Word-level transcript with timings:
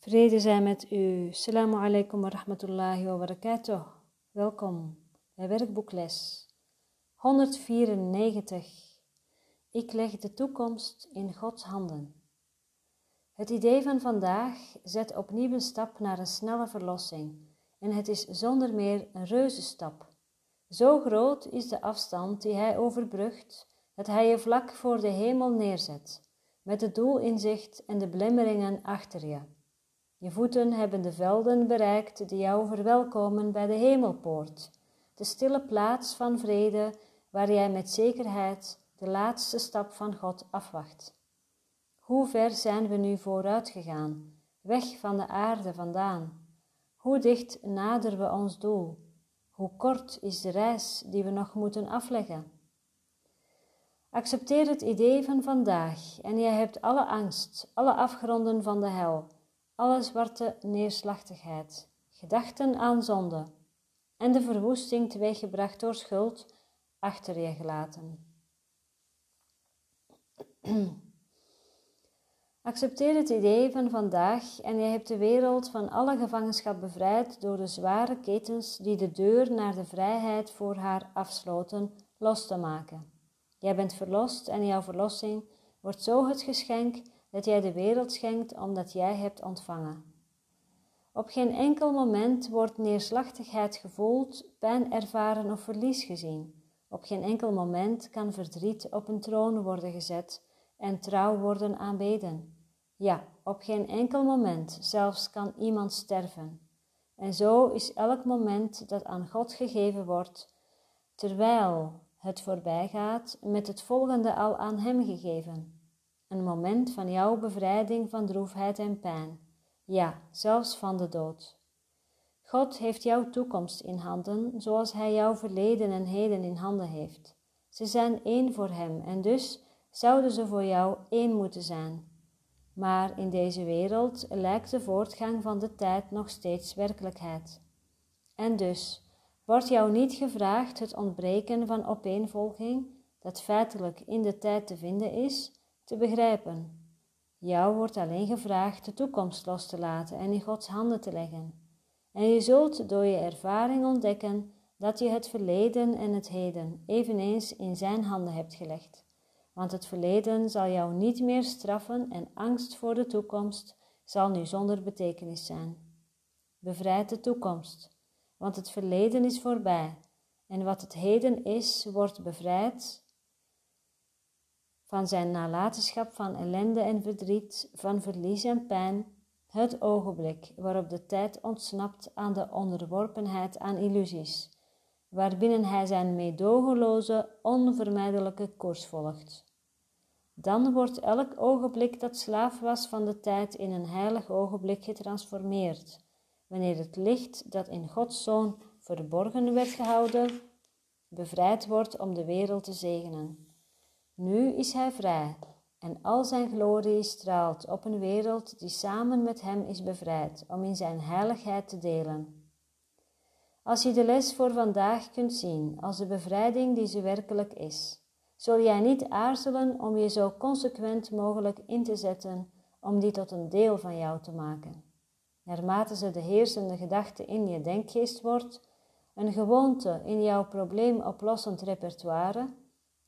Vrede 0.00 0.40
zijn 0.40 0.62
met 0.62 0.90
u. 0.90 1.28
Assalamu 1.30 1.76
alaikum 1.76 2.20
wa 2.20 2.28
rahmatullahi 2.28 3.04
wa 3.04 3.16
barakatuh. 3.16 3.86
Welkom 4.30 4.98
bij 5.34 5.48
werkboekles 5.48 6.46
194. 7.14 8.66
Ik 9.70 9.92
leg 9.92 10.10
de 10.10 10.34
toekomst 10.34 11.08
in 11.12 11.34
Gods 11.34 11.62
handen. 11.62 12.14
Het 13.32 13.50
idee 13.50 13.82
van 13.82 14.00
vandaag 14.00 14.76
zet 14.82 15.16
opnieuw 15.16 15.52
een 15.52 15.60
stap 15.60 15.98
naar 15.98 16.18
een 16.18 16.26
snelle 16.26 16.66
verlossing 16.66 17.38
en 17.78 17.92
het 17.92 18.08
is 18.08 18.24
zonder 18.24 18.74
meer 18.74 19.08
een 19.12 19.24
reuzenstap. 19.24 20.06
Zo 20.68 21.00
groot 21.00 21.46
is 21.46 21.68
de 21.68 21.80
afstand 21.80 22.42
die 22.42 22.54
hij 22.54 22.78
overbrugt 22.78 23.66
dat 23.94 24.06
hij 24.06 24.28
je 24.28 24.38
vlak 24.38 24.72
voor 24.72 25.00
de 25.00 25.08
hemel 25.08 25.50
neerzet, 25.50 26.22
met 26.62 26.80
het 26.80 26.94
doel 26.94 27.18
in 27.18 27.38
zicht 27.38 27.84
en 27.84 27.98
de 27.98 28.08
blemmeringen 28.08 28.82
achter 28.82 29.26
je. 29.26 29.56
Je 30.20 30.30
voeten 30.30 30.72
hebben 30.72 31.02
de 31.02 31.12
velden 31.12 31.66
bereikt 31.66 32.28
die 32.28 32.38
jou 32.38 32.66
verwelkomen 32.66 33.52
bij 33.52 33.66
de 33.66 33.74
hemelpoort, 33.74 34.70
de 35.14 35.24
stille 35.24 35.60
plaats 35.60 36.14
van 36.14 36.38
vrede 36.38 36.94
waar 37.30 37.52
jij 37.52 37.70
met 37.70 37.90
zekerheid 37.90 38.80
de 38.96 39.08
laatste 39.08 39.58
stap 39.58 39.92
van 39.92 40.16
God 40.16 40.46
afwacht. 40.50 41.16
Hoe 41.98 42.26
ver 42.26 42.50
zijn 42.50 42.88
we 42.88 42.96
nu 42.96 43.18
vooruit 43.18 43.68
gegaan, 43.68 44.34
weg 44.60 44.98
van 44.98 45.16
de 45.16 45.28
aarde 45.28 45.74
vandaan? 45.74 46.46
Hoe 46.96 47.18
dicht 47.18 47.62
naderen 47.62 48.18
we 48.18 48.30
ons 48.30 48.58
doel? 48.58 48.98
Hoe 49.50 49.70
kort 49.76 50.18
is 50.20 50.40
de 50.40 50.50
reis 50.50 51.02
die 51.06 51.24
we 51.24 51.30
nog 51.30 51.54
moeten 51.54 51.88
afleggen? 51.88 52.52
Accepteer 54.10 54.66
het 54.66 54.82
idee 54.82 55.22
van 55.24 55.42
vandaag 55.42 56.20
en 56.20 56.40
jij 56.40 56.52
hebt 56.52 56.80
alle 56.80 57.06
angst, 57.06 57.70
alle 57.74 57.94
afgronden 57.94 58.62
van 58.62 58.80
de 58.80 58.88
hel 58.88 59.36
alle 59.78 60.02
zwarte 60.02 60.56
neerslachtigheid, 60.60 61.88
gedachten 62.08 62.76
aan 62.76 63.02
zonde 63.02 63.46
en 64.16 64.32
de 64.32 64.40
verwoesting 64.40 65.10
teweeggebracht 65.10 65.80
door 65.80 65.94
schuld 65.94 66.46
achter 66.98 67.38
je 67.38 67.54
gelaten. 67.54 68.26
Accepteer 72.62 73.14
het 73.14 73.28
idee 73.28 73.70
van 73.70 73.90
vandaag 73.90 74.60
en 74.60 74.78
je 74.78 74.86
hebt 74.86 75.08
de 75.08 75.16
wereld 75.16 75.70
van 75.70 75.90
alle 75.90 76.16
gevangenschap 76.16 76.80
bevrijd 76.80 77.40
door 77.40 77.56
de 77.56 77.66
zware 77.66 78.20
ketens 78.20 78.76
die 78.76 78.96
de 78.96 79.10
deur 79.10 79.52
naar 79.52 79.74
de 79.74 79.84
vrijheid 79.84 80.50
voor 80.50 80.76
haar 80.76 81.10
afsloten 81.14 81.94
los 82.16 82.46
te 82.46 82.56
maken. 82.56 83.12
Jij 83.58 83.74
bent 83.74 83.94
verlost 83.94 84.48
en 84.48 84.66
jouw 84.66 84.82
verlossing 84.82 85.44
wordt 85.80 86.02
zo 86.02 86.28
het 86.28 86.42
geschenk 86.42 87.02
dat 87.30 87.44
jij 87.44 87.60
de 87.60 87.72
wereld 87.72 88.12
schenkt 88.12 88.56
omdat 88.56 88.92
jij 88.92 89.16
hebt 89.16 89.42
ontvangen. 89.42 90.04
Op 91.12 91.28
geen 91.28 91.54
enkel 91.54 91.92
moment 91.92 92.48
wordt 92.48 92.78
neerslachtigheid 92.78 93.76
gevoeld, 93.76 94.44
pijn 94.58 94.92
ervaren 94.92 95.50
of 95.50 95.60
verlies 95.60 96.04
gezien. 96.04 96.62
Op 96.88 97.04
geen 97.04 97.22
enkel 97.22 97.52
moment 97.52 98.10
kan 98.10 98.32
verdriet 98.32 98.88
op 98.90 99.08
een 99.08 99.20
troon 99.20 99.62
worden 99.62 99.92
gezet 99.92 100.42
en 100.76 101.00
trouw 101.00 101.38
worden 101.38 101.78
aanbeden. 101.78 102.56
Ja, 102.96 103.24
op 103.42 103.60
geen 103.60 103.88
enkel 103.88 104.24
moment 104.24 104.78
zelfs 104.80 105.30
kan 105.30 105.52
iemand 105.58 105.92
sterven. 105.92 106.60
En 107.16 107.34
zo 107.34 107.66
is 107.66 107.92
elk 107.92 108.24
moment 108.24 108.88
dat 108.88 109.04
aan 109.04 109.28
God 109.28 109.52
gegeven 109.52 110.04
wordt, 110.04 110.52
terwijl 111.14 111.92
het 112.18 112.40
voorbij 112.40 112.88
gaat, 112.88 113.38
met 113.40 113.66
het 113.66 113.82
volgende 113.82 114.34
al 114.34 114.56
aan 114.56 114.78
Hem 114.78 115.04
gegeven 115.04 115.77
een 116.28 116.44
moment 116.44 116.92
van 116.92 117.10
jouw 117.10 117.36
bevrijding 117.36 118.10
van 118.10 118.26
droefheid 118.26 118.78
en 118.78 118.98
pijn, 118.98 119.40
ja, 119.84 120.22
zelfs 120.30 120.76
van 120.76 120.96
de 120.96 121.08
dood. 121.08 121.58
God 122.42 122.78
heeft 122.78 123.02
jouw 123.02 123.30
toekomst 123.30 123.80
in 123.80 123.96
handen, 123.96 124.60
zoals 124.60 124.92
Hij 124.92 125.14
jouw 125.14 125.36
verleden 125.36 125.90
en 125.90 126.04
heden 126.04 126.42
in 126.42 126.56
handen 126.56 126.88
heeft. 126.88 127.36
Ze 127.68 127.86
zijn 127.86 128.24
één 128.24 128.52
voor 128.54 128.68
Hem 128.68 129.00
en 129.00 129.22
dus 129.22 129.62
zouden 129.90 130.30
ze 130.30 130.46
voor 130.46 130.64
jou 130.64 130.96
één 131.08 131.36
moeten 131.36 131.62
zijn. 131.62 132.08
Maar 132.72 133.18
in 133.18 133.30
deze 133.30 133.64
wereld 133.64 134.26
lijkt 134.28 134.70
de 134.70 134.80
voortgang 134.80 135.42
van 135.42 135.58
de 135.58 135.74
tijd 135.74 136.10
nog 136.10 136.30
steeds 136.30 136.74
werkelijkheid. 136.74 137.62
En 138.34 138.56
dus 138.56 139.06
wordt 139.44 139.68
jou 139.68 139.90
niet 139.90 140.12
gevraagd 140.12 140.78
het 140.78 140.96
ontbreken 140.96 141.66
van 141.66 141.86
opeenvolging, 141.86 142.86
dat 143.18 143.42
feitelijk 143.42 144.00
in 144.00 144.22
de 144.22 144.38
tijd 144.38 144.66
te 144.66 144.76
vinden 144.76 145.12
is, 145.12 145.57
te 145.88 145.96
begrijpen. 145.96 146.86
Jou 147.38 147.76
wordt 147.76 147.96
alleen 147.96 148.26
gevraagd 148.26 148.84
de 148.84 148.92
toekomst 148.92 149.46
los 149.46 149.66
te 149.66 149.78
laten 149.78 150.18
en 150.18 150.32
in 150.32 150.40
Gods 150.40 150.66
handen 150.66 151.00
te 151.00 151.12
leggen. 151.12 151.52
En 152.12 152.22
je 152.22 152.40
zult 152.40 152.88
door 152.88 153.04
je 153.04 153.16
ervaring 153.16 153.84
ontdekken 153.84 154.52
dat 154.76 154.98
je 154.98 155.08
het 155.08 155.28
verleden 155.28 155.94
en 155.94 156.12
het 156.12 156.28
heden 156.28 156.82
eveneens 156.86 157.56
in 157.56 157.76
Zijn 157.76 158.04
handen 158.04 158.32
hebt 158.32 158.54
gelegd. 158.54 159.06
Want 159.52 159.72
het 159.72 159.86
verleden 159.86 160.50
zal 160.50 160.66
jou 160.66 160.94
niet 160.94 161.20
meer 161.20 161.44
straffen 161.44 162.10
en 162.10 162.30
angst 162.34 162.76
voor 162.76 162.94
de 162.94 163.06
toekomst 163.06 163.76
zal 164.04 164.28
nu 164.28 164.46
zonder 164.46 164.82
betekenis 164.82 165.46
zijn. 165.46 165.76
Bevrijd 166.58 167.08
de 167.08 167.20
toekomst, 167.20 167.96
want 168.36 168.56
het 168.56 168.70
verleden 168.70 169.24
is 169.24 169.40
voorbij 169.40 169.96
en 170.46 170.64
wat 170.64 170.80
het 170.80 170.92
heden 170.92 171.44
is, 171.44 171.84
wordt 171.92 172.22
bevrijd 172.22 173.06
van 174.88 175.06
zijn 175.06 175.30
nalatenschap 175.30 176.12
van 176.12 176.36
ellende 176.36 176.80
en 176.80 177.02
verdriet, 177.02 177.70
van 177.74 178.02
verlies 178.02 178.44
en 178.44 178.66
pijn, 178.66 179.06
het 179.46 179.82
ogenblik 179.82 180.52
waarop 180.56 180.90
de 180.90 181.06
tijd 181.06 181.40
ontsnapt 181.42 182.10
aan 182.14 182.32
de 182.32 182.48
onderworpenheid 182.50 183.58
aan 183.58 183.76
illusies, 183.76 184.50
waarbinnen 185.08 185.64
hij 185.64 185.86
zijn 185.86 186.14
meedogenloze, 186.14 187.28
onvermijdelijke 187.42 188.48
koers 188.56 188.86
volgt. 188.86 189.44
Dan 190.34 190.72
wordt 190.72 190.98
elk 190.98 191.32
ogenblik 191.36 192.00
dat 192.00 192.16
slaaf 192.16 192.60
was 192.60 192.86
van 192.86 193.04
de 193.04 193.20
tijd 193.20 193.54
in 193.54 193.72
een 193.72 193.86
heilig 193.86 194.30
ogenblik 194.30 194.84
getransformeerd, 194.84 196.04
wanneer 196.46 196.76
het 196.76 196.96
licht 196.96 197.50
dat 197.50 197.68
in 197.68 197.88
Gods 197.88 198.22
Zoon 198.22 198.62
verborgen 198.78 199.54
werd 199.54 199.68
gehouden, 199.68 200.40
bevrijd 201.08 201.66
wordt 201.66 201.98
om 201.98 202.14
de 202.14 202.24
wereld 202.24 202.64
te 202.64 202.72
zegenen. 202.72 203.47
Nu 204.20 204.52
is 204.52 204.72
hij 204.72 204.92
vrij 204.92 205.36
en 205.78 205.98
al 206.02 206.24
zijn 206.24 206.50
glorie 206.50 207.02
straalt 207.02 207.68
op 207.68 207.84
een 207.84 207.98
wereld 207.98 208.58
die 208.58 208.68
samen 208.68 209.22
met 209.22 209.40
hem 209.40 209.62
is 209.62 209.82
bevrijd 209.82 210.44
om 210.48 210.62
in 210.62 210.76
zijn 210.76 211.00
heiligheid 211.00 211.68
te 211.68 211.78
delen. 211.78 212.50
Als 213.62 213.82
je 213.82 213.92
de 213.92 214.04
les 214.04 214.34
voor 214.34 214.52
vandaag 214.52 215.10
kunt 215.10 215.32
zien 215.32 215.80
als 215.80 215.96
de 215.96 216.06
bevrijding 216.06 216.76
die 216.76 216.86
ze 216.86 217.00
werkelijk 217.00 217.52
is, 217.52 218.02
zul 218.36 218.60
jij 218.60 218.80
niet 218.80 219.08
aarzelen 219.08 219.80
om 219.80 219.96
je 219.96 220.08
zo 220.08 220.34
consequent 220.38 221.10
mogelijk 221.10 221.58
in 221.66 221.84
te 221.84 221.96
zetten 221.96 222.50
om 222.80 223.00
die 223.00 223.10
tot 223.10 223.30
een 223.30 223.48
deel 223.48 223.78
van 223.78 223.98
jou 223.98 224.20
te 224.20 224.32
maken. 224.32 224.84
Naarmate 225.42 225.96
ze 225.96 226.10
de 226.10 226.20
heersende 226.20 226.76
gedachte 226.76 227.24
in 227.24 227.48
je 227.48 227.60
denkgeest 227.60 228.20
wordt, 228.20 228.68
een 229.14 229.32
gewoonte 229.32 230.00
in 230.04 230.22
jouw 230.22 230.44
probleemoplossend 230.44 231.62
repertoire, 231.62 232.48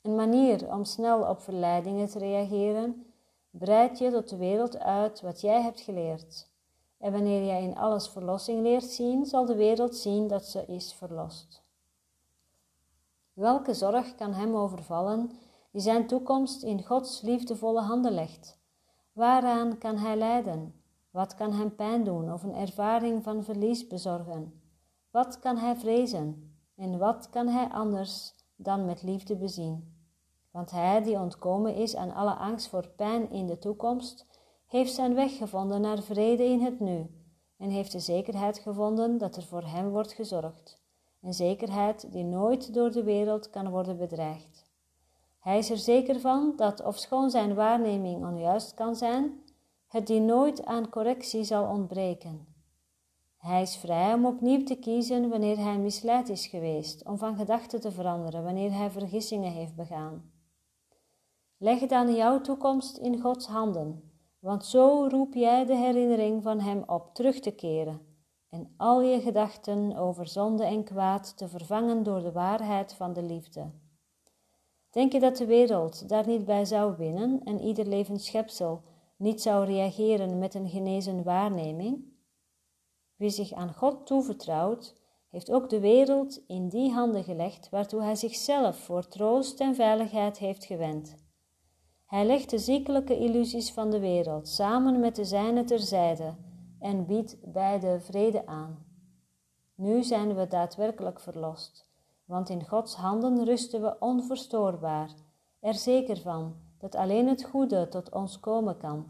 een 0.01 0.15
manier 0.15 0.73
om 0.73 0.85
snel 0.85 1.21
op 1.21 1.41
verleidingen 1.41 2.07
te 2.07 2.19
reageren, 2.19 3.05
breid 3.49 3.97
je 3.97 4.11
tot 4.11 4.29
de 4.29 4.37
wereld 4.37 4.79
uit 4.79 5.21
wat 5.21 5.41
jij 5.41 5.61
hebt 5.61 5.81
geleerd. 5.81 6.49
En 6.97 7.11
wanneer 7.11 7.45
jij 7.45 7.63
in 7.63 7.77
alles 7.77 8.07
verlossing 8.09 8.61
leert 8.61 8.83
zien, 8.83 9.25
zal 9.25 9.45
de 9.45 9.55
wereld 9.55 9.95
zien 9.95 10.27
dat 10.27 10.45
ze 10.45 10.65
is 10.65 10.93
verlost. 10.93 11.63
Welke 13.33 13.73
zorg 13.73 14.15
kan 14.15 14.33
hem 14.33 14.55
overvallen 14.55 15.31
die 15.71 15.81
zijn 15.81 16.07
toekomst 16.07 16.63
in 16.63 16.85
Gods 16.85 17.21
liefdevolle 17.21 17.81
handen 17.81 18.11
legt? 18.11 18.59
Waaraan 19.13 19.77
kan 19.77 19.97
hij 19.97 20.15
lijden? 20.15 20.81
Wat 21.11 21.35
kan 21.35 21.53
hem 21.53 21.75
pijn 21.75 22.03
doen 22.03 22.33
of 22.33 22.43
een 22.43 22.55
ervaring 22.55 23.23
van 23.23 23.43
verlies 23.43 23.87
bezorgen? 23.87 24.61
Wat 25.11 25.39
kan 25.39 25.57
hij 25.57 25.75
vrezen? 25.75 26.55
En 26.75 26.97
wat 26.97 27.29
kan 27.29 27.47
hij 27.47 27.67
anders 27.67 28.33
dan 28.55 28.85
met 28.85 29.03
liefde 29.03 29.35
bezien. 29.35 29.90
Want 30.51 30.71
hij 30.71 31.01
die 31.01 31.19
ontkomen 31.19 31.75
is 31.75 31.95
aan 31.95 32.13
alle 32.13 32.33
angst 32.33 32.69
voor 32.69 32.87
pijn 32.87 33.31
in 33.31 33.47
de 33.47 33.57
toekomst, 33.57 34.25
heeft 34.67 34.93
zijn 34.93 35.15
weg 35.15 35.37
gevonden 35.37 35.81
naar 35.81 36.01
vrede 36.01 36.43
in 36.43 36.61
het 36.61 36.79
nu 36.79 37.09
en 37.57 37.69
heeft 37.69 37.91
de 37.91 37.99
zekerheid 37.99 38.59
gevonden 38.59 39.17
dat 39.17 39.35
er 39.35 39.43
voor 39.43 39.63
hem 39.63 39.89
wordt 39.89 40.13
gezorgd. 40.13 40.81
Een 41.21 41.33
zekerheid 41.33 42.11
die 42.11 42.23
nooit 42.23 42.73
door 42.73 42.91
de 42.91 43.03
wereld 43.03 43.49
kan 43.49 43.69
worden 43.69 43.97
bedreigd. 43.97 44.69
Hij 45.39 45.57
is 45.57 45.69
er 45.69 45.77
zeker 45.77 46.19
van 46.19 46.53
dat, 46.55 46.83
ofschoon 46.83 47.29
zijn 47.29 47.55
waarneming 47.55 48.25
onjuist 48.25 48.73
kan 48.73 48.95
zijn, 48.95 49.43
het 49.87 50.07
die 50.07 50.19
nooit 50.19 50.65
aan 50.65 50.89
correctie 50.89 51.43
zal 51.43 51.65
ontbreken. 51.65 52.47
Hij 53.37 53.61
is 53.61 53.75
vrij 53.75 54.13
om 54.13 54.25
opnieuw 54.25 54.63
te 54.63 54.75
kiezen 54.75 55.29
wanneer 55.29 55.57
hij 55.57 55.77
misleid 55.77 56.29
is 56.29 56.47
geweest, 56.47 57.05
om 57.05 57.17
van 57.17 57.35
gedachten 57.35 57.81
te 57.81 57.91
veranderen 57.91 58.43
wanneer 58.43 58.73
hij 58.73 58.91
vergissingen 58.91 59.51
heeft 59.51 59.75
begaan. 59.75 60.30
Leg 61.63 61.85
dan 61.85 62.15
jouw 62.15 62.41
toekomst 62.41 62.97
in 62.97 63.19
Gods 63.19 63.47
handen, 63.47 64.11
want 64.39 64.65
zo 64.65 65.07
roep 65.09 65.33
jij 65.33 65.65
de 65.65 65.75
herinnering 65.75 66.43
van 66.43 66.59
Hem 66.59 66.83
op 66.85 67.13
terug 67.13 67.39
te 67.39 67.51
keren 67.51 68.01
en 68.49 68.73
al 68.77 69.01
je 69.01 69.21
gedachten 69.21 69.95
over 69.95 70.27
zonde 70.27 70.63
en 70.63 70.83
kwaad 70.83 71.37
te 71.37 71.47
vervangen 71.47 72.03
door 72.03 72.21
de 72.21 72.31
waarheid 72.31 72.93
van 72.93 73.13
de 73.13 73.23
liefde. 73.23 73.71
Denk 74.89 75.11
je 75.11 75.19
dat 75.19 75.37
de 75.37 75.45
wereld 75.45 76.09
daar 76.09 76.27
niet 76.27 76.45
bij 76.45 76.65
zou 76.65 76.95
winnen 76.97 77.41
en 77.43 77.61
ieder 77.61 77.85
levend 77.85 78.21
schepsel 78.21 78.81
niet 79.15 79.41
zou 79.41 79.65
reageren 79.65 80.39
met 80.39 80.53
een 80.53 80.69
genezen 80.69 81.23
waarneming? 81.23 82.03
Wie 83.15 83.29
zich 83.29 83.53
aan 83.53 83.73
God 83.73 84.05
toevertrouwt, 84.05 84.95
heeft 85.29 85.51
ook 85.51 85.69
de 85.69 85.79
wereld 85.79 86.41
in 86.47 86.69
die 86.69 86.91
handen 86.91 87.23
gelegd 87.23 87.69
waartoe 87.69 88.01
hij 88.01 88.15
zichzelf 88.15 88.77
voor 88.77 89.07
troost 89.07 89.59
en 89.59 89.75
veiligheid 89.75 90.37
heeft 90.37 90.65
gewend. 90.65 91.29
Hij 92.11 92.25
legt 92.25 92.49
de 92.49 92.57
ziekelijke 92.57 93.17
illusies 93.17 93.71
van 93.71 93.89
de 93.89 93.99
wereld 93.99 94.47
samen 94.47 94.99
met 94.99 95.15
de 95.15 95.25
zijne 95.25 95.63
terzijde 95.63 96.35
en 96.79 97.05
biedt 97.05 97.37
beide 97.43 97.99
vrede 97.99 98.45
aan. 98.45 98.85
Nu 99.75 100.03
zijn 100.03 100.35
we 100.35 100.47
daadwerkelijk 100.47 101.19
verlost, 101.19 101.85
want 102.25 102.49
in 102.49 102.67
Gods 102.67 102.95
handen 102.95 103.45
rusten 103.45 103.81
we 103.81 103.95
onverstoorbaar, 103.99 105.09
er 105.59 105.73
zeker 105.73 106.17
van 106.17 106.55
dat 106.79 106.95
alleen 106.95 107.27
het 107.27 107.43
goede 107.43 107.87
tot 107.87 108.11
ons 108.11 108.39
komen 108.39 108.77
kan. 108.77 109.05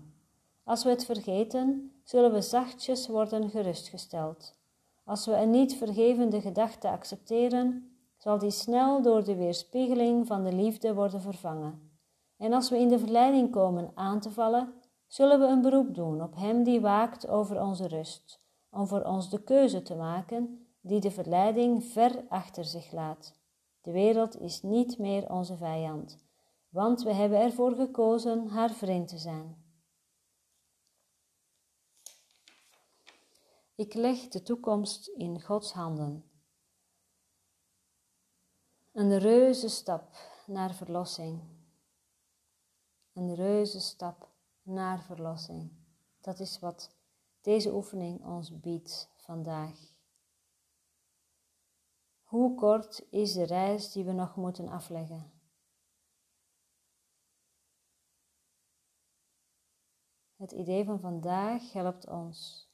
Als 0.63 0.83
we 0.83 0.89
het 0.89 1.05
vergeten, 1.05 1.91
zullen 2.03 2.33
we 2.33 2.41
zachtjes 2.41 3.07
worden 3.07 3.49
gerustgesteld. 3.49 4.55
Als 5.03 5.25
we 5.25 5.35
een 5.35 5.49
niet 5.49 5.75
vergevende 5.75 6.41
gedachte 6.41 6.89
accepteren, 6.89 7.95
zal 8.17 8.37
die 8.37 8.51
snel 8.51 9.01
door 9.01 9.23
de 9.23 9.35
weerspiegeling 9.35 10.27
van 10.27 10.43
de 10.43 10.53
liefde 10.53 10.93
worden 10.93 11.21
vervangen. 11.21 11.90
En 12.41 12.53
als 12.53 12.69
we 12.69 12.77
in 12.77 12.87
de 12.87 12.99
verleiding 12.99 13.51
komen 13.51 13.91
aan 13.95 14.19
te 14.19 14.31
vallen, 14.31 14.73
zullen 15.07 15.39
we 15.39 15.45
een 15.45 15.61
beroep 15.61 15.95
doen 15.95 16.21
op 16.21 16.35
Hem 16.35 16.63
die 16.63 16.81
waakt 16.81 17.27
over 17.27 17.61
onze 17.61 17.87
rust, 17.87 18.41
om 18.69 18.87
voor 18.87 19.01
ons 19.01 19.29
de 19.29 19.43
keuze 19.43 19.81
te 19.81 19.95
maken 19.95 20.67
die 20.79 20.99
de 20.99 21.11
verleiding 21.11 21.83
ver 21.83 22.25
achter 22.29 22.65
zich 22.65 22.91
laat. 22.91 23.33
De 23.81 23.91
wereld 23.91 24.39
is 24.39 24.61
niet 24.61 24.97
meer 24.97 25.29
onze 25.29 25.57
vijand, 25.57 26.17
want 26.69 27.03
we 27.03 27.13
hebben 27.13 27.39
ervoor 27.39 27.75
gekozen 27.75 28.47
haar 28.47 28.71
vriend 28.71 29.07
te 29.07 29.17
zijn. 29.17 29.63
Ik 33.75 33.93
leg 33.93 34.27
de 34.27 34.41
toekomst 34.41 35.07
in 35.07 35.41
Gods 35.41 35.71
handen. 35.71 36.31
Een 38.91 39.17
reuze 39.17 39.69
stap 39.69 40.15
naar 40.45 40.73
verlossing. 40.73 41.50
Een 43.13 43.35
reuze 43.35 43.79
stap 43.79 44.29
naar 44.61 45.01
verlossing. 45.01 45.71
Dat 46.21 46.39
is 46.39 46.59
wat 46.59 46.95
deze 47.41 47.73
oefening 47.73 48.25
ons 48.25 48.59
biedt 48.59 49.09
vandaag. 49.15 49.79
Hoe 52.23 52.55
kort 52.55 53.05
is 53.09 53.33
de 53.33 53.43
reis 53.43 53.91
die 53.91 54.03
we 54.03 54.11
nog 54.11 54.35
moeten 54.35 54.67
afleggen? 54.67 55.31
Het 60.35 60.51
idee 60.51 60.85
van 60.85 60.99
vandaag 60.99 61.71
helpt 61.71 62.07
ons 62.07 62.69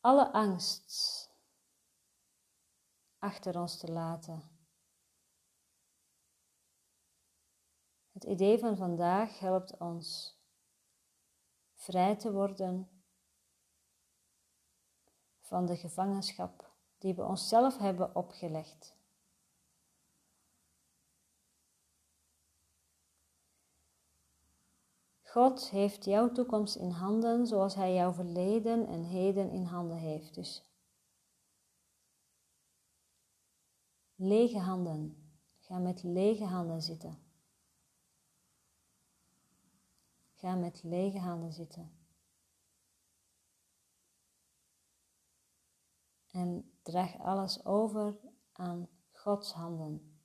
alle 0.00 0.32
angst 0.32 1.30
achter 3.18 3.60
ons 3.60 3.78
te 3.78 3.92
laten. 3.92 4.57
Het 8.18 8.26
idee 8.26 8.58
van 8.58 8.76
vandaag 8.76 9.38
helpt 9.38 9.76
ons 9.76 10.36
vrij 11.74 12.16
te 12.16 12.32
worden 12.32 12.88
van 15.40 15.66
de 15.66 15.76
gevangenschap 15.76 16.72
die 16.98 17.14
we 17.14 17.24
onszelf 17.24 17.78
hebben 17.78 18.14
opgelegd. 18.14 18.96
God 25.22 25.70
heeft 25.70 26.04
jouw 26.04 26.32
toekomst 26.32 26.76
in 26.76 26.90
handen 26.90 27.46
zoals 27.46 27.74
Hij 27.74 27.94
jouw 27.94 28.12
verleden 28.12 28.86
en 28.86 29.02
heden 29.02 29.50
in 29.50 29.64
handen 29.64 29.98
heeft. 29.98 30.34
Dus 30.34 30.64
lege 34.14 34.58
handen. 34.58 35.32
Ga 35.58 35.78
met 35.78 36.02
lege 36.02 36.44
handen 36.44 36.82
zitten. 36.82 37.27
Ga 40.38 40.54
met 40.54 40.82
lege 40.82 41.18
handen 41.18 41.52
zitten. 41.52 41.92
En 46.30 46.78
draag 46.82 47.18
alles 47.18 47.64
over 47.64 48.18
aan 48.52 48.88
Gods 49.12 49.52
handen. 49.52 50.18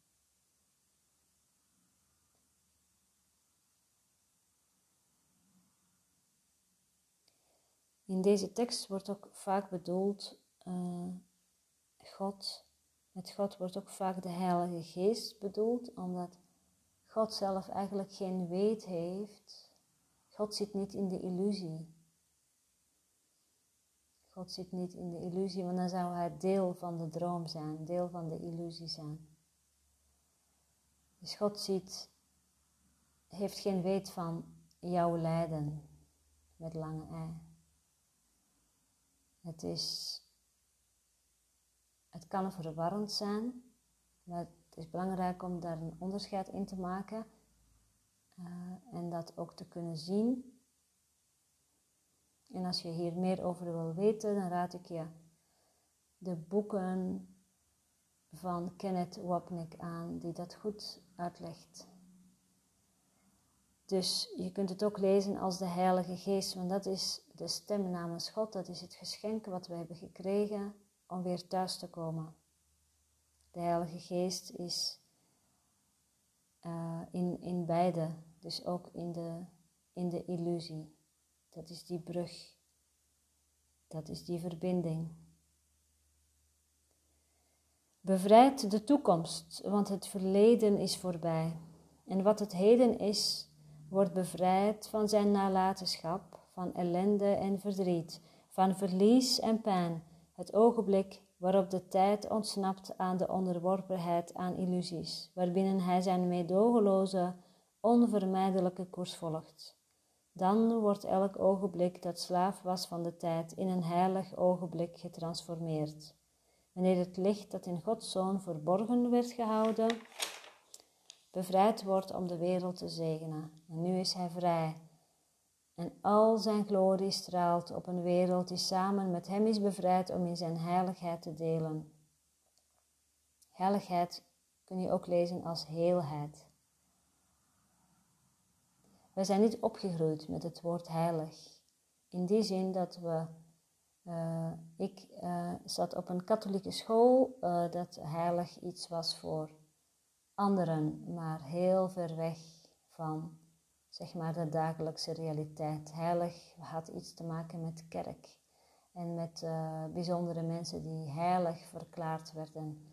In 8.05 8.21
deze 8.21 8.51
tekst 8.51 8.87
wordt 8.87 9.09
ook 9.09 9.29
vaak 9.31 9.69
bedoeld 9.69 10.39
uh, 10.63 11.07
God. 11.97 12.65
Met 13.11 13.31
God 13.31 13.57
wordt 13.57 13.77
ook 13.77 13.89
vaak 13.89 14.21
de 14.21 14.29
Heilige 14.29 14.83
Geest 14.83 15.39
bedoeld, 15.39 15.93
omdat 15.93 16.39
God 17.05 17.33
zelf 17.33 17.69
eigenlijk 17.69 18.13
geen 18.13 18.47
weet 18.47 18.85
heeft. 18.85 19.72
God 20.33 20.55
zit 20.55 20.73
niet 20.73 20.93
in 20.93 21.09
de 21.09 21.19
illusie. 21.19 21.93
God 24.29 24.51
zit 24.51 24.71
niet 24.71 24.93
in 24.93 25.11
de 25.11 25.19
illusie, 25.19 25.63
want 25.63 25.77
dan 25.77 25.89
zou 25.89 26.15
hij 26.15 26.37
deel 26.37 26.73
van 26.73 26.97
de 26.97 27.09
droom 27.09 27.47
zijn, 27.47 27.85
deel 27.85 28.09
van 28.09 28.29
de 28.29 28.39
illusie 28.39 28.87
zijn. 28.87 29.27
Dus 31.17 31.35
God 31.35 31.59
ziet, 31.59 32.09
heeft 33.27 33.59
geen 33.59 33.81
weet 33.81 34.09
van 34.09 34.45
jouw 34.79 35.17
lijden 35.17 35.89
met 36.55 36.73
lange 36.73 37.07
ei. 37.07 37.33
Het, 39.41 39.63
is, 39.63 40.17
het 42.09 42.27
kan 42.27 42.51
verwarrend 42.51 43.11
zijn, 43.11 43.73
maar 44.23 44.39
het 44.39 44.77
is 44.77 44.89
belangrijk 44.89 45.43
om 45.43 45.59
daar 45.59 45.81
een 45.81 45.95
onderscheid 45.99 46.47
in 46.47 46.65
te 46.65 46.79
maken 46.79 47.25
uh, 48.39 48.45
en 48.91 49.09
dat 49.09 49.37
ook 49.37 49.53
te 49.53 49.67
kunnen 49.67 49.97
zien. 49.97 50.57
En 52.51 52.65
als 52.65 52.81
je 52.81 52.89
hier 52.89 53.13
meer 53.13 53.43
over 53.43 53.73
wil 53.73 53.93
weten, 53.93 54.35
dan 54.35 54.49
raad 54.49 54.73
ik 54.73 54.85
je 54.85 55.05
de 56.17 56.35
boeken 56.35 57.27
van 58.31 58.75
Kenneth 58.75 59.15
Wapnick 59.15 59.75
aan, 59.77 60.17
die 60.19 60.33
dat 60.33 60.55
goed 60.55 61.01
uitlegt. 61.15 61.87
Dus 63.85 64.33
je 64.35 64.51
kunt 64.51 64.69
het 64.69 64.83
ook 64.83 64.97
lezen 64.97 65.37
als 65.37 65.57
de 65.57 65.65
Heilige 65.65 66.17
Geest, 66.17 66.53
want 66.53 66.69
dat 66.69 66.85
is 66.85 67.21
de 67.31 67.47
stem 67.47 67.89
namens 67.89 68.29
God, 68.29 68.53
dat 68.53 68.67
is 68.67 68.81
het 68.81 68.93
geschenk 68.93 69.45
wat 69.45 69.67
we 69.67 69.75
hebben 69.75 69.95
gekregen 69.95 70.75
om 71.07 71.21
weer 71.21 71.47
thuis 71.47 71.77
te 71.77 71.89
komen. 71.89 72.35
De 73.51 73.59
Heilige 73.59 73.99
Geest 73.99 74.49
is 74.49 75.02
uh, 76.65 76.99
in, 77.11 77.41
in 77.41 77.65
beide, 77.65 78.09
dus 78.39 78.65
ook 78.65 78.89
in 78.91 79.11
de, 79.11 79.43
in 79.93 80.09
de 80.09 80.25
illusie. 80.25 80.95
Dat 81.49 81.69
is 81.69 81.83
die 81.83 81.99
brug, 81.99 82.55
dat 83.87 84.09
is 84.09 84.25
die 84.25 84.39
verbinding. 84.39 85.07
Bevrijd 88.01 88.71
de 88.71 88.83
toekomst, 88.83 89.61
want 89.65 89.89
het 89.89 90.07
verleden 90.07 90.77
is 90.77 90.97
voorbij. 90.97 91.57
En 92.05 92.23
wat 92.23 92.39
het 92.39 92.51
heden 92.51 92.99
is, 92.99 93.49
wordt 93.89 94.13
bevrijd 94.13 94.87
van 94.87 95.09
zijn 95.09 95.31
nalatenschap, 95.31 96.39
van 96.51 96.73
ellende 96.73 97.33
en 97.33 97.59
verdriet, 97.59 98.21
van 98.49 98.75
verlies 98.75 99.39
en 99.39 99.61
pijn, 99.61 100.03
het 100.33 100.53
ogenblik 100.53 101.21
waarop 101.43 101.69
de 101.69 101.87
tijd 101.87 102.29
ontsnapt 102.29 102.97
aan 102.97 103.17
de 103.17 103.27
onderworpenheid 103.27 104.33
aan 104.33 104.55
illusies, 104.55 105.31
waarbinnen 105.33 105.79
hij 105.79 106.01
zijn 106.01 106.27
meedogenloze, 106.27 107.35
onvermijdelijke 107.79 108.85
koers 108.85 109.15
volgt. 109.15 109.77
Dan 110.31 110.79
wordt 110.79 111.03
elk 111.03 111.39
ogenblik 111.39 112.01
dat 112.01 112.19
slaaf 112.19 112.61
was 112.61 112.87
van 112.87 113.03
de 113.03 113.17
tijd 113.17 113.51
in 113.51 113.67
een 113.67 113.83
heilig 113.83 114.35
ogenblik 114.35 114.97
getransformeerd. 114.97 116.15
Wanneer 116.71 116.97
het 116.97 117.17
licht 117.17 117.51
dat 117.51 117.65
in 117.65 117.81
Gods 117.81 118.11
Zoon 118.11 118.41
verborgen 118.41 119.09
werd 119.09 119.31
gehouden, 119.31 119.97
bevrijd 121.31 121.83
wordt 121.83 122.13
om 122.13 122.27
de 122.27 122.37
wereld 122.37 122.75
te 122.75 122.89
zegenen. 122.89 123.51
En 123.69 123.81
nu 123.81 123.99
is 123.99 124.13
hij 124.13 124.29
vrij. 124.29 124.75
En 125.75 125.93
al 126.01 126.37
zijn 126.37 126.65
glorie 126.65 127.11
straalt 127.11 127.71
op 127.71 127.87
een 127.87 128.01
wereld 128.01 128.47
die 128.47 128.57
samen 128.57 129.11
met 129.11 129.27
hem 129.27 129.47
is 129.47 129.61
bevrijd 129.61 130.09
om 130.09 130.25
in 130.25 130.37
zijn 130.37 130.57
heiligheid 130.57 131.21
te 131.21 131.33
delen. 131.33 131.91
Heiligheid 133.51 134.23
kun 134.63 134.79
je 134.79 134.91
ook 134.91 135.07
lezen 135.07 135.43
als 135.43 135.67
heelheid. 135.67 136.47
wij 139.13 139.23
zijn 139.23 139.41
niet 139.41 139.59
opgegroeid 139.59 140.27
met 140.27 140.43
het 140.43 140.61
woord 140.61 140.87
heilig. 140.87 141.61
In 142.09 142.25
die 142.25 142.43
zin 142.43 142.71
dat 142.71 142.95
we, 142.95 143.25
uh, 144.03 144.51
ik 144.77 145.07
uh, 145.23 145.53
zat 145.65 145.95
op 145.95 146.09
een 146.09 146.23
katholieke 146.23 146.71
school, 146.71 147.37
uh, 147.41 147.71
dat 147.71 147.99
heilig 148.01 148.59
iets 148.59 148.87
was 148.87 149.19
voor 149.19 149.49
anderen, 150.33 151.13
maar 151.13 151.41
heel 151.41 151.89
ver 151.89 152.15
weg 152.15 152.39
van 152.89 153.37
zeg 153.93 154.13
maar 154.13 154.33
de 154.33 154.49
dagelijkse 154.49 155.13
realiteit. 155.13 155.93
Heilig 155.93 156.55
had 156.57 156.87
iets 156.87 157.13
te 157.13 157.23
maken 157.23 157.61
met 157.61 157.87
kerk 157.87 158.37
en 158.93 159.15
met 159.15 159.45
bijzondere 159.93 160.41
mensen 160.41 160.83
die 160.83 161.09
heilig 161.09 161.65
verklaard 161.69 162.31
werden. 162.31 162.91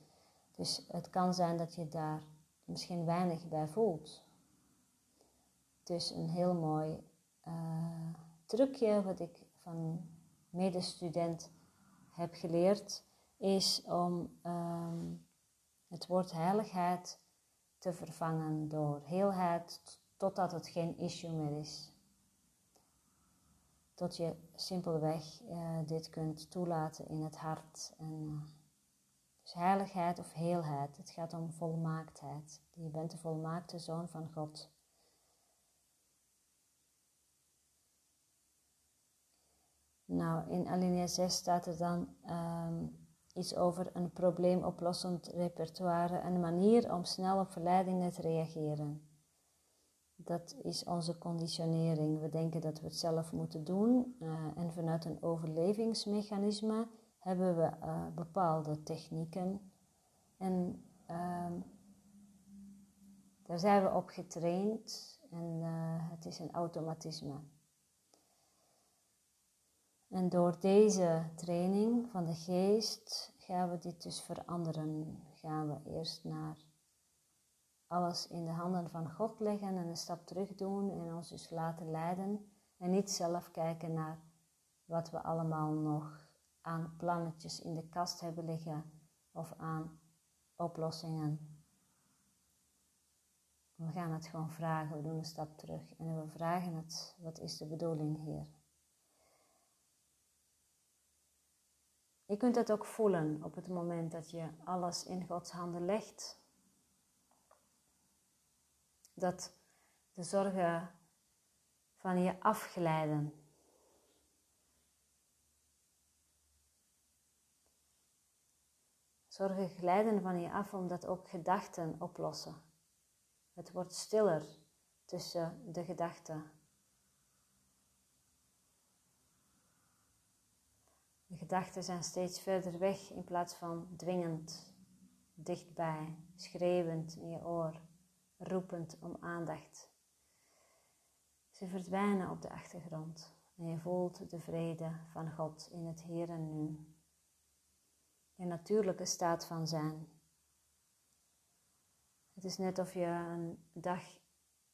Dus 0.54 0.86
het 0.88 1.10
kan 1.10 1.34
zijn 1.34 1.56
dat 1.56 1.74
je 1.74 1.88
daar 1.88 2.22
misschien 2.64 3.04
weinig 3.04 3.48
bij 3.48 3.68
voelt. 3.68 4.24
Dus 5.82 6.10
een 6.10 6.28
heel 6.28 6.54
mooi 6.54 7.04
uh, 7.46 8.14
trucje 8.46 9.02
wat 9.02 9.20
ik 9.20 9.46
van 9.62 10.08
medestudent 10.48 11.50
heb 12.10 12.34
geleerd, 12.34 13.04
is 13.36 13.82
om 13.84 14.38
um, 14.46 15.26
het 15.88 16.06
woord 16.06 16.32
heiligheid 16.32 17.20
te 17.78 17.92
vervangen 17.92 18.68
door 18.68 19.00
heelheid 19.04 19.99
totdat 20.20 20.52
het 20.52 20.66
geen 20.66 20.98
issue 20.98 21.32
meer 21.32 21.58
is. 21.58 21.92
Tot 23.94 24.16
je 24.16 24.36
simpelweg 24.54 25.42
uh, 25.42 25.78
dit 25.86 26.10
kunt 26.10 26.50
toelaten 26.50 27.08
in 27.08 27.22
het 27.22 27.36
hart. 27.36 27.94
En, 27.98 28.22
uh, 28.22 28.42
dus 29.42 29.54
heiligheid 29.54 30.18
of 30.18 30.32
heelheid, 30.32 30.96
het 30.96 31.10
gaat 31.10 31.32
om 31.32 31.52
volmaaktheid. 31.52 32.60
Je 32.72 32.88
bent 32.88 33.10
de 33.10 33.18
volmaakte 33.18 33.78
zoon 33.78 34.08
van 34.08 34.32
God. 34.32 34.70
Nou, 40.04 40.50
in 40.50 40.68
alinea 40.68 41.06
6 41.06 41.34
staat 41.34 41.66
er 41.66 41.76
dan 41.76 42.16
um, 42.30 43.06
iets 43.32 43.54
over 43.54 43.90
een 43.96 44.12
probleemoplossend 44.12 45.26
repertoire, 45.26 46.20
een 46.20 46.40
manier 46.40 46.92
om 46.92 47.04
snel 47.04 47.40
op 47.40 47.50
verleidingen 47.50 48.12
te 48.12 48.20
reageren. 48.20 49.09
Dat 50.30 50.56
is 50.62 50.84
onze 50.84 51.18
conditionering. 51.18 52.20
We 52.20 52.28
denken 52.28 52.60
dat 52.60 52.80
we 52.80 52.86
het 52.86 52.96
zelf 52.96 53.32
moeten 53.32 53.64
doen 53.64 54.16
uh, 54.20 54.56
en 54.56 54.72
vanuit 54.72 55.04
een 55.04 55.22
overlevingsmechanisme 55.22 56.88
hebben 57.18 57.56
we 57.56 57.70
uh, 57.82 58.06
bepaalde 58.14 58.82
technieken 58.82 59.72
en 60.36 60.84
um, 61.10 61.64
daar 63.42 63.58
zijn 63.58 63.82
we 63.82 63.90
op 63.90 64.08
getraind 64.08 65.18
en 65.30 65.60
uh, 65.60 66.10
het 66.10 66.26
is 66.26 66.38
een 66.38 66.52
automatisme. 66.52 67.40
En 70.08 70.28
door 70.28 70.60
deze 70.60 71.30
training 71.36 72.10
van 72.10 72.24
de 72.24 72.34
geest 72.34 73.34
gaan 73.38 73.70
we 73.70 73.78
dit 73.78 74.02
dus 74.02 74.22
veranderen. 74.22 75.22
Gaan 75.34 75.68
we 75.68 75.90
eerst 75.90 76.24
naar 76.24 76.69
alles 77.90 78.28
in 78.28 78.44
de 78.44 78.50
handen 78.50 78.90
van 78.90 79.10
God 79.10 79.40
leggen 79.40 79.76
en 79.76 79.88
een 79.88 79.96
stap 79.96 80.26
terug 80.26 80.54
doen 80.54 80.90
en 80.90 81.14
ons 81.14 81.28
dus 81.28 81.50
laten 81.50 81.90
leiden. 81.90 82.52
En 82.78 82.90
niet 82.90 83.10
zelf 83.10 83.50
kijken 83.50 83.92
naar 83.92 84.20
wat 84.84 85.10
we 85.10 85.22
allemaal 85.22 85.72
nog 85.72 86.28
aan 86.60 86.94
plannetjes 86.96 87.60
in 87.60 87.74
de 87.74 87.88
kast 87.88 88.20
hebben 88.20 88.44
liggen 88.44 88.84
of 89.32 89.54
aan 89.56 90.00
oplossingen. 90.56 91.64
We 93.74 93.90
gaan 93.92 94.12
het 94.12 94.26
gewoon 94.26 94.50
vragen, 94.50 94.96
we 94.96 95.02
doen 95.02 95.16
een 95.16 95.24
stap 95.24 95.58
terug 95.58 95.94
en 95.98 96.20
we 96.20 96.28
vragen 96.28 96.74
het, 96.74 97.16
wat 97.18 97.38
is 97.38 97.58
de 97.58 97.66
bedoeling 97.66 98.24
hier? 98.24 98.46
Je 102.24 102.36
kunt 102.36 102.56
het 102.56 102.72
ook 102.72 102.84
voelen 102.84 103.44
op 103.44 103.54
het 103.54 103.68
moment 103.68 104.12
dat 104.12 104.30
je 104.30 104.48
alles 104.64 105.04
in 105.04 105.26
Gods 105.26 105.50
handen 105.50 105.84
legt. 105.84 106.39
Dat 109.20 109.52
de 110.12 110.22
zorgen 110.22 110.90
van 111.96 112.22
je 112.22 112.40
afglijden. 112.40 113.44
Zorgen 119.26 119.68
glijden 119.68 120.22
van 120.22 120.40
je 120.40 120.50
af 120.50 120.74
omdat 120.74 121.06
ook 121.06 121.28
gedachten 121.28 121.96
oplossen. 121.98 122.62
Het 123.52 123.72
wordt 123.72 123.94
stiller 123.94 124.46
tussen 125.04 125.72
de 125.72 125.84
gedachten. 125.84 126.50
De 131.26 131.36
gedachten 131.36 131.84
zijn 131.84 132.02
steeds 132.02 132.40
verder 132.40 132.78
weg 132.78 133.10
in 133.10 133.24
plaats 133.24 133.54
van 133.54 133.88
dwingend, 133.96 134.74
dichtbij, 135.34 136.16
schreeuwend 136.36 137.16
in 137.16 137.30
je 137.30 137.46
oor, 137.46 137.88
roepend 138.40 138.98
om 139.00 139.16
aandacht. 139.20 139.90
Ze 141.50 141.68
verdwijnen 141.68 142.30
op 142.30 142.42
de 142.42 142.50
achtergrond 142.50 143.34
en 143.56 143.66
je 143.66 143.78
voelt 143.78 144.30
de 144.30 144.40
vrede 144.40 144.90
van 145.08 145.32
God 145.32 145.68
in 145.72 145.86
het 145.86 146.02
hier 146.02 146.28
en 146.28 146.54
nu. 146.54 146.94
Je 148.34 148.44
natuurlijke 148.44 149.04
staat 149.04 149.46
van 149.46 149.66
zijn. 149.66 150.08
Het 152.32 152.44
is 152.44 152.58
net 152.58 152.78
of 152.78 152.94
je 152.94 153.06
een 153.06 153.64
dag 153.72 154.02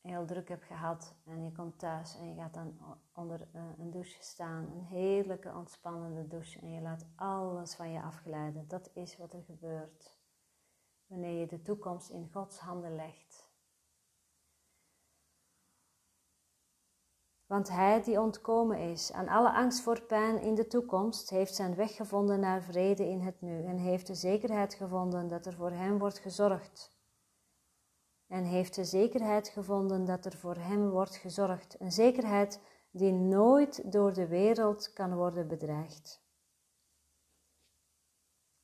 heel 0.00 0.26
druk 0.26 0.49
hebt 0.49 0.64
gehad 0.64 1.14
en 1.25 1.44
je 1.44 1.52
komt 1.52 1.78
thuis 1.78 2.16
en 2.16 2.28
je 2.28 2.35
gaat 2.35 2.54
dan 2.54 2.78
onder 3.12 3.49
eh, 3.52 3.62
een 3.78 3.90
douche 3.90 4.23
staan. 4.23 4.70
Een 4.70 4.85
heerlijke 4.85 5.54
ontspannende 5.54 6.26
douche 6.26 6.61
en 6.61 6.70
je 6.70 6.80
laat 6.80 7.06
alles 7.16 7.75
van 7.75 7.90
je 7.90 8.02
afglijden. 8.02 8.68
Dat 8.68 8.90
is 8.94 9.16
wat 9.16 9.32
er 9.32 9.42
gebeurt 9.42 10.18
wanneer 11.06 11.40
je 11.40 11.46
de 11.46 11.62
toekomst 11.62 12.11
in 12.11 12.30
Gods 12.32 12.58
handen 12.58 12.94
legt. 12.94 13.45
Want 17.46 17.68
hij 17.68 18.02
die 18.02 18.20
ontkomen 18.20 18.78
is 18.78 19.12
aan 19.12 19.28
alle 19.28 19.52
angst 19.52 19.80
voor 19.80 20.02
pijn 20.02 20.40
in 20.40 20.54
de 20.54 20.66
toekomst, 20.66 21.30
heeft 21.30 21.54
zijn 21.54 21.74
weg 21.74 21.94
gevonden 21.94 22.40
naar 22.40 22.62
vrede 22.62 23.08
in 23.08 23.20
het 23.20 23.40
nu 23.40 23.64
en 23.64 23.76
heeft 23.76 24.06
de 24.06 24.14
zekerheid 24.14 24.74
gevonden 24.74 25.28
dat 25.28 25.46
er 25.46 25.54
voor 25.54 25.70
hem 25.70 25.98
wordt 25.98 26.18
gezorgd 26.18 26.96
en 28.28 28.44
heeft 28.44 28.74
de 28.74 28.84
zekerheid 28.84 29.48
gevonden 29.48 30.04
dat 30.04 30.24
er 30.24 30.36
voor 30.36 30.56
hem 30.56 30.90
wordt 30.90 31.16
gezorgd. 31.16 31.76
Een 31.80 31.92
zekerheid 31.92 32.60
die 32.90 33.12
nooit 33.12 33.92
door 33.92 34.12
de 34.12 34.26
wereld 34.26 34.92
kan 34.92 35.14
worden 35.14 35.48
bedreigd. 35.48 36.24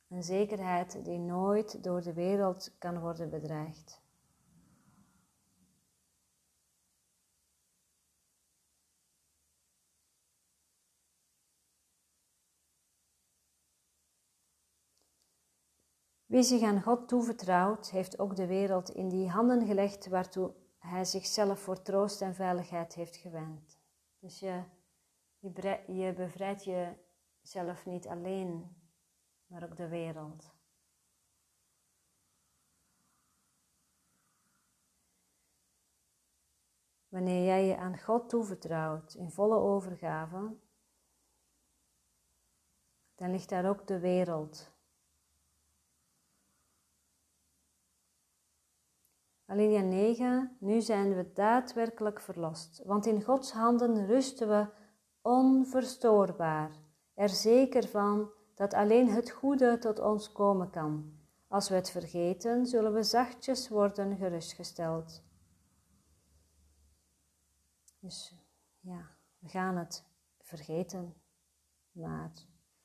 Een 0.07 0.23
zekerheid 0.23 1.05
die 1.05 1.19
nooit 1.19 1.83
door 1.83 2.01
de 2.01 2.13
wereld 2.13 2.75
kan 2.77 2.99
worden 2.99 3.29
bedreigd. 3.29 4.02
Wie 16.33 16.43
zich 16.43 16.61
aan 16.61 16.81
God 16.81 17.07
toevertrouwt, 17.07 17.89
heeft 17.89 18.19
ook 18.19 18.35
de 18.35 18.47
wereld 18.47 18.89
in 18.89 19.09
die 19.09 19.29
handen 19.29 19.65
gelegd 19.65 20.07
waartoe 20.07 20.53
hij 20.77 21.05
zichzelf 21.05 21.59
voor 21.59 21.81
troost 21.81 22.21
en 22.21 22.35
veiligheid 22.35 22.93
heeft 22.93 23.15
gewend. 23.15 23.79
Dus 24.19 24.39
je, 24.39 24.63
je, 25.39 25.83
je 25.87 26.13
bevrijdt 26.13 26.63
jezelf 26.63 27.85
niet 27.85 28.07
alleen, 28.07 28.75
maar 29.45 29.63
ook 29.63 29.77
de 29.77 29.87
wereld. 29.87 30.55
Wanneer 37.07 37.45
jij 37.45 37.65
je 37.65 37.77
aan 37.77 37.99
God 37.99 38.29
toevertrouwt 38.29 39.13
in 39.13 39.31
volle 39.31 39.57
overgave, 39.57 40.55
dan 43.15 43.31
ligt 43.31 43.49
daar 43.49 43.69
ook 43.69 43.87
de 43.87 43.99
wereld 43.99 44.72
Alinea 49.53 49.81
9. 49.81 50.57
Nu 50.59 50.81
zijn 50.81 51.15
we 51.15 51.31
daadwerkelijk 51.33 52.21
verlost, 52.21 52.81
want 52.85 53.05
in 53.05 53.23
Gods 53.23 53.51
handen 53.51 54.05
rusten 54.05 54.47
we 54.47 54.67
onverstoorbaar, 55.21 56.71
er 57.13 57.29
zeker 57.29 57.87
van 57.87 58.31
dat 58.55 58.73
alleen 58.73 59.09
het 59.09 59.31
goede 59.31 59.77
tot 59.77 59.99
ons 59.99 60.31
komen 60.31 60.69
kan. 60.69 61.13
Als 61.47 61.69
we 61.69 61.75
het 61.75 61.89
vergeten, 61.89 62.65
zullen 62.65 62.93
we 62.93 63.03
zachtjes 63.03 63.69
worden 63.69 64.17
gerustgesteld. 64.17 65.23
Dus 67.99 68.35
ja, 68.79 69.09
we 69.39 69.47
gaan 69.47 69.77
het 69.77 70.03
vergeten, 70.39 71.13
maar 71.91 72.31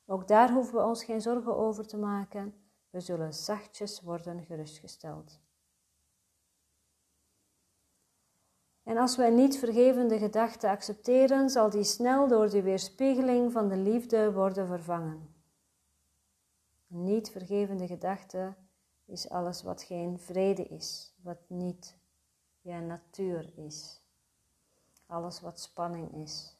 ook 0.05 0.27
daar 0.27 0.51
hoeven 0.51 0.75
we 0.75 0.85
ons 0.85 1.03
geen 1.03 1.21
zorgen 1.21 1.57
over 1.57 1.87
te 1.87 1.97
maken. 1.97 2.53
We 2.89 2.99
zullen 2.99 3.33
zachtjes 3.33 4.01
worden 4.01 4.43
gerustgesteld. 4.43 5.39
En 8.89 8.97
als 8.97 9.15
wij 9.15 9.29
niet 9.29 9.57
vergevende 9.57 10.17
gedachten 10.17 10.69
accepteren, 10.69 11.49
zal 11.49 11.69
die 11.69 11.83
snel 11.83 12.27
door 12.27 12.49
de 12.49 12.61
weerspiegeling 12.61 13.51
van 13.51 13.67
de 13.67 13.77
liefde 13.77 14.33
worden 14.33 14.67
vervangen. 14.67 15.33
niet 16.87 17.29
vergevende 17.29 17.87
gedachte 17.87 18.53
is 19.05 19.29
alles 19.29 19.63
wat 19.63 19.83
geen 19.83 20.19
vrede 20.19 20.63
is, 20.63 21.13
wat 21.23 21.37
niet 21.47 21.97
ja, 22.61 22.79
natuur 22.79 23.51
is. 23.55 24.01
Alles 25.05 25.41
wat 25.41 25.59
spanning 25.59 26.13
is. 26.13 26.57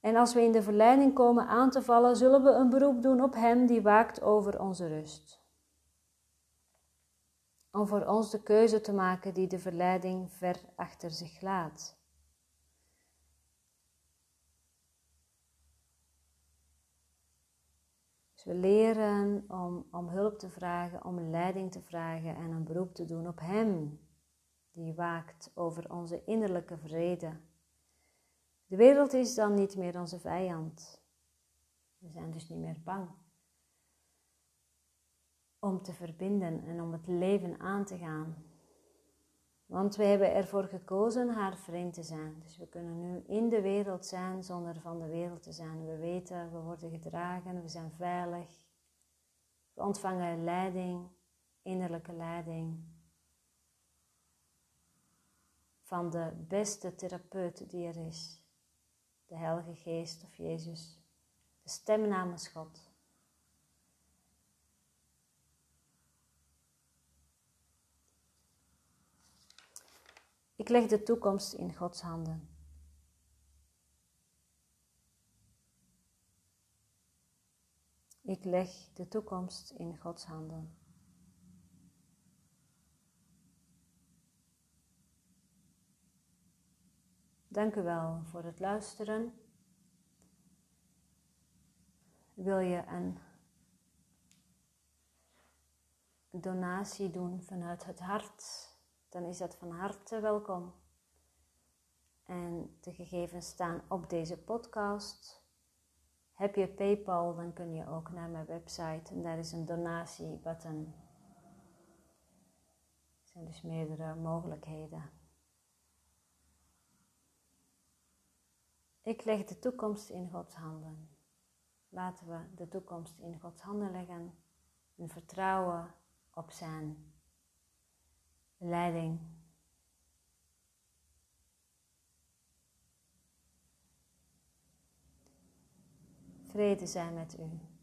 En 0.00 0.16
als 0.16 0.34
we 0.34 0.42
in 0.42 0.52
de 0.52 0.62
verleiding 0.62 1.14
komen 1.14 1.46
aan 1.46 1.70
te 1.70 1.82
vallen, 1.82 2.16
zullen 2.16 2.42
we 2.42 2.50
een 2.50 2.70
beroep 2.70 3.02
doen 3.02 3.22
op 3.22 3.34
Hem 3.34 3.66
die 3.66 3.82
waakt 3.82 4.22
over 4.22 4.60
onze 4.60 4.86
rust. 4.86 5.40
Om 7.70 7.86
voor 7.86 8.04
ons 8.04 8.30
de 8.30 8.42
keuze 8.42 8.80
te 8.80 8.92
maken 8.92 9.34
die 9.34 9.46
de 9.46 9.58
verleiding 9.58 10.32
ver 10.32 10.60
achter 10.76 11.10
zich 11.10 11.40
laat. 11.40 11.96
Dus 18.34 18.44
we 18.44 18.54
leren 18.54 19.44
om, 19.48 19.86
om 19.90 20.08
hulp 20.08 20.38
te 20.38 20.48
vragen, 20.48 21.04
om 21.04 21.30
leiding 21.30 21.72
te 21.72 21.82
vragen 21.82 22.36
en 22.36 22.50
een 22.50 22.64
beroep 22.64 22.94
te 22.94 23.04
doen 23.04 23.28
op 23.28 23.40
Hem, 23.40 24.00
die 24.72 24.94
waakt 24.94 25.50
over 25.54 25.92
onze 25.92 26.24
innerlijke 26.24 26.78
vrede. 26.78 27.40
De 28.66 28.76
wereld 28.76 29.12
is 29.12 29.34
dan 29.34 29.54
niet 29.54 29.76
meer 29.76 29.98
onze 29.98 30.18
vijand. 30.18 31.02
We 31.98 32.08
zijn 32.08 32.30
dus 32.30 32.48
niet 32.48 32.58
meer 32.58 32.80
bang 32.84 33.08
om 35.58 35.82
te 35.82 35.92
verbinden 35.92 36.64
en 36.64 36.80
om 36.80 36.92
het 36.92 37.06
leven 37.06 37.60
aan 37.60 37.84
te 37.84 37.98
gaan. 37.98 38.36
Want 39.66 39.96
we 39.96 40.04
hebben 40.04 40.34
ervoor 40.34 40.64
gekozen 40.64 41.28
haar 41.28 41.56
vriend 41.56 41.94
te 41.94 42.02
zijn. 42.02 42.40
Dus 42.40 42.56
we 42.56 42.66
kunnen 42.66 43.00
nu 43.00 43.22
in 43.26 43.48
de 43.48 43.60
wereld 43.60 44.06
zijn 44.06 44.42
zonder 44.42 44.80
van 44.80 44.98
de 44.98 45.06
wereld 45.06 45.42
te 45.42 45.52
zijn. 45.52 45.86
We 45.86 45.96
weten, 45.96 46.52
we 46.52 46.58
worden 46.58 46.90
gedragen, 46.90 47.62
we 47.62 47.68
zijn 47.68 47.90
veilig. 47.90 48.66
We 49.72 49.82
ontvangen 49.82 50.44
leiding, 50.44 51.08
innerlijke 51.62 52.12
leiding. 52.12 52.84
Van 55.82 56.10
de 56.10 56.32
beste 56.48 56.94
therapeut 56.94 57.70
die 57.70 57.86
er 57.86 58.06
is. 58.06 58.42
De 59.26 59.36
Heilige 59.36 59.74
Geest 59.74 60.24
of 60.24 60.36
Jezus. 60.36 60.98
De 61.62 61.68
stem 61.68 62.08
namens 62.08 62.48
God. 62.48 62.87
Ik 70.58 70.68
leg 70.68 70.86
de 70.86 71.02
toekomst 71.02 71.52
in 71.52 71.74
Gods 71.74 72.00
handen. 72.00 72.48
Ik 78.22 78.44
leg 78.44 78.70
de 78.94 79.08
toekomst 79.08 79.70
in 79.70 79.98
Gods 79.98 80.24
handen. 80.24 80.76
Dank 87.48 87.74
u 87.74 87.82
wel 87.82 88.22
voor 88.24 88.44
het 88.44 88.60
luisteren. 88.60 89.40
Wil 92.34 92.58
je 92.58 92.86
een 92.86 93.18
donatie 96.30 97.10
doen 97.10 97.42
vanuit 97.42 97.84
het 97.84 97.98
hart? 97.98 98.76
Dan 99.08 99.24
is 99.24 99.38
dat 99.38 99.56
van 99.56 99.70
harte 99.70 100.20
welkom. 100.20 100.74
En 102.24 102.76
de 102.80 102.92
gegevens 102.92 103.46
staan 103.46 103.82
op 103.88 104.10
deze 104.10 104.38
podcast. 104.38 105.46
Heb 106.32 106.54
je 106.54 106.68
PayPal, 106.68 107.34
dan 107.34 107.52
kun 107.52 107.74
je 107.74 107.88
ook 107.88 108.10
naar 108.10 108.28
mijn 108.28 108.46
website 108.46 109.14
en 109.14 109.22
daar 109.22 109.38
is 109.38 109.52
een 109.52 109.66
donatiebutton. 109.66 110.94
Er 113.22 113.28
zijn 113.32 113.44
dus 113.44 113.62
meerdere 113.62 114.14
mogelijkheden. 114.14 115.10
Ik 119.02 119.24
leg 119.24 119.44
de 119.44 119.58
toekomst 119.58 120.08
in 120.08 120.30
Gods 120.30 120.54
handen. 120.54 121.08
Laten 121.88 122.26
we 122.26 122.54
de 122.54 122.68
toekomst 122.68 123.18
in 123.18 123.40
Gods 123.40 123.62
handen 123.62 123.90
leggen 123.90 124.34
en 124.96 125.08
vertrouwen 125.08 125.94
op 126.34 126.50
Zijn 126.50 127.12
leiding. 128.58 129.18
Vrede 136.50 136.86
zijn 136.86 137.14
met 137.14 137.36
u. 137.38 137.77